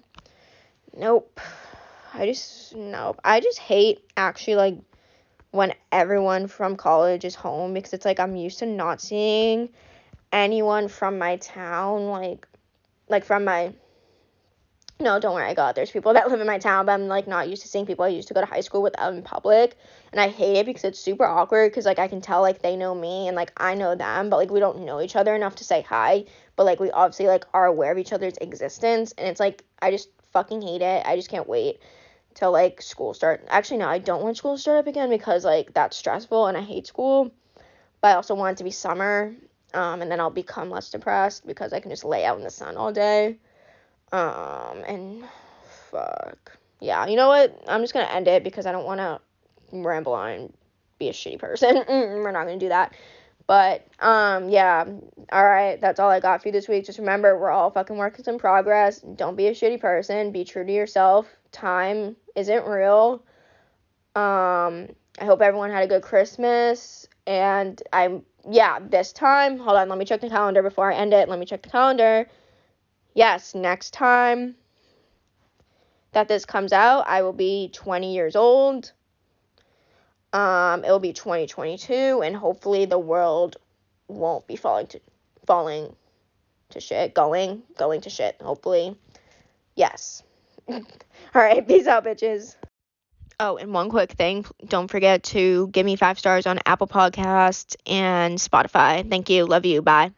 Nope. 0.94 1.40
I 2.12 2.26
just 2.26 2.76
nope. 2.76 3.18
I 3.24 3.40
just 3.40 3.58
hate 3.58 4.04
actually 4.14 4.56
like 4.56 4.78
when 5.50 5.72
everyone 5.90 6.46
from 6.46 6.76
college 6.76 7.24
is 7.24 7.34
home 7.34 7.72
because 7.72 7.94
it's 7.94 8.04
like 8.04 8.20
I'm 8.20 8.36
used 8.36 8.58
to 8.58 8.66
not 8.66 9.00
seeing 9.00 9.70
anyone 10.30 10.88
from 10.88 11.16
my 11.16 11.36
town 11.36 12.08
like 12.08 12.46
like 13.08 13.24
from 13.24 13.46
my 13.46 13.72
no, 15.00 15.20
don't 15.20 15.34
worry, 15.34 15.48
I 15.48 15.54
got. 15.54 15.74
There's 15.74 15.90
people 15.90 16.12
that 16.14 16.28
live 16.30 16.40
in 16.40 16.46
my 16.46 16.58
town, 16.58 16.86
but 16.86 16.92
I'm 16.92 17.06
like 17.06 17.28
not 17.28 17.48
used 17.48 17.62
to 17.62 17.68
seeing 17.68 17.86
people 17.86 18.04
I 18.04 18.08
used 18.08 18.28
to 18.28 18.34
go 18.34 18.40
to 18.40 18.46
high 18.46 18.60
school 18.60 18.82
with 18.82 18.98
out 18.98 19.14
in 19.14 19.22
public, 19.22 19.76
and 20.12 20.20
I 20.20 20.28
hate 20.28 20.56
it 20.56 20.66
because 20.66 20.84
it's 20.84 20.98
super 20.98 21.24
awkward. 21.24 21.70
Because 21.70 21.86
like 21.86 21.98
I 21.98 22.08
can 22.08 22.20
tell 22.20 22.40
like 22.40 22.62
they 22.62 22.76
know 22.76 22.94
me 22.94 23.28
and 23.28 23.36
like 23.36 23.52
I 23.56 23.74
know 23.74 23.94
them, 23.94 24.30
but 24.30 24.36
like 24.36 24.50
we 24.50 24.60
don't 24.60 24.84
know 24.84 25.00
each 25.00 25.16
other 25.16 25.34
enough 25.34 25.56
to 25.56 25.64
say 25.64 25.82
hi. 25.82 26.24
But 26.56 26.66
like 26.66 26.80
we 26.80 26.90
obviously 26.90 27.26
like 27.26 27.44
are 27.54 27.66
aware 27.66 27.92
of 27.92 27.98
each 27.98 28.12
other's 28.12 28.36
existence, 28.40 29.12
and 29.16 29.28
it's 29.28 29.40
like 29.40 29.64
I 29.80 29.90
just 29.90 30.08
fucking 30.32 30.62
hate 30.62 30.82
it. 30.82 31.06
I 31.06 31.16
just 31.16 31.30
can't 31.30 31.48
wait 31.48 31.80
till 32.34 32.50
like 32.50 32.82
school 32.82 33.14
start. 33.14 33.44
Actually, 33.48 33.78
no, 33.78 33.88
I 33.88 33.98
don't 33.98 34.22
want 34.22 34.36
school 34.36 34.56
to 34.56 34.60
start 34.60 34.78
up 34.78 34.86
again 34.88 35.10
because 35.10 35.44
like 35.44 35.74
that's 35.74 35.96
stressful 35.96 36.46
and 36.46 36.56
I 36.56 36.62
hate 36.62 36.86
school. 36.86 37.32
But 38.00 38.08
I 38.08 38.14
also 38.14 38.34
want 38.34 38.54
it 38.54 38.58
to 38.58 38.64
be 38.64 38.70
summer, 38.70 39.34
um, 39.74 40.02
and 40.02 40.10
then 40.10 40.20
I'll 40.20 40.30
become 40.30 40.70
less 40.70 40.90
depressed 40.90 41.46
because 41.46 41.72
I 41.72 41.80
can 41.80 41.90
just 41.90 42.04
lay 42.04 42.24
out 42.24 42.38
in 42.38 42.44
the 42.44 42.50
sun 42.50 42.76
all 42.76 42.92
day. 42.92 43.38
Um, 44.12 44.82
and 44.86 45.24
fuck. 45.90 46.58
Yeah, 46.80 47.06
you 47.06 47.16
know 47.16 47.28
what? 47.28 47.60
I'm 47.66 47.82
just 47.82 47.92
gonna 47.92 48.06
end 48.06 48.28
it 48.28 48.44
because 48.44 48.66
I 48.66 48.72
don't 48.72 48.86
want 48.86 48.98
to 48.98 49.20
ramble 49.72 50.14
on 50.14 50.30
and 50.30 50.52
be 50.98 51.08
a 51.08 51.12
shitty 51.12 51.38
person. 51.38 51.84
We're 51.88 52.32
not 52.32 52.44
gonna 52.44 52.58
do 52.58 52.68
that. 52.68 52.94
But 53.46 53.86
um, 53.98 54.48
yeah. 54.50 54.84
All 55.32 55.44
right, 55.44 55.80
that's 55.80 55.98
all 55.98 56.10
I 56.10 56.20
got 56.20 56.42
for 56.42 56.48
you 56.48 56.52
this 56.52 56.68
week. 56.68 56.86
Just 56.86 56.98
remember, 56.98 57.38
we're 57.38 57.50
all 57.50 57.70
fucking 57.70 57.96
working 57.96 58.24
in 58.26 58.38
progress. 58.38 59.00
Don't 59.00 59.36
be 59.36 59.48
a 59.48 59.52
shitty 59.52 59.80
person. 59.80 60.32
Be 60.32 60.44
true 60.44 60.64
to 60.64 60.72
yourself. 60.72 61.26
Time 61.50 62.14
isn't 62.36 62.66
real. 62.66 63.22
Um, 64.14 64.88
I 65.18 65.24
hope 65.24 65.40
everyone 65.40 65.70
had 65.70 65.82
a 65.82 65.86
good 65.86 66.02
Christmas. 66.02 67.08
And 67.26 67.82
I'm 67.92 68.22
yeah, 68.48 68.78
this 68.80 69.12
time. 69.12 69.58
Hold 69.58 69.76
on, 69.78 69.88
let 69.88 69.98
me 69.98 70.04
check 70.04 70.20
the 70.20 70.28
calendar 70.28 70.62
before 70.62 70.92
I 70.92 70.96
end 70.96 71.12
it. 71.12 71.28
Let 71.28 71.38
me 71.38 71.46
check 71.46 71.62
the 71.62 71.70
calendar 71.70 72.28
yes, 73.14 73.54
next 73.54 73.92
time 73.92 74.54
that 76.12 76.28
this 76.28 76.44
comes 76.44 76.72
out, 76.72 77.06
I 77.06 77.22
will 77.22 77.32
be 77.32 77.70
20 77.72 78.14
years 78.14 78.36
old. 78.36 78.92
Um, 80.32 80.84
it 80.84 80.90
will 80.90 80.98
be 80.98 81.12
2022, 81.12 82.22
and 82.22 82.36
hopefully 82.36 82.84
the 82.84 82.98
world 82.98 83.56
won't 84.08 84.46
be 84.46 84.56
falling 84.56 84.86
to 84.88 85.00
falling 85.46 85.94
to 86.70 86.80
shit, 86.80 87.14
going 87.14 87.62
going 87.76 88.02
to 88.02 88.10
shit. 88.10 88.36
Hopefully, 88.40 88.96
yes. 89.74 90.22
All 90.68 90.82
right, 91.34 91.66
peace 91.66 91.86
out, 91.86 92.04
bitches. 92.04 92.56
Oh, 93.40 93.56
and 93.56 93.72
one 93.72 93.88
quick 93.88 94.12
thing. 94.12 94.44
Don't 94.66 94.90
forget 94.90 95.22
to 95.24 95.68
give 95.68 95.86
me 95.86 95.96
five 95.96 96.18
stars 96.18 96.46
on 96.46 96.58
Apple 96.66 96.88
Podcasts 96.88 97.76
and 97.86 98.36
Spotify. 98.36 99.08
Thank 99.08 99.30
you. 99.30 99.46
Love 99.46 99.64
you. 99.64 99.80
Bye. 99.80 100.12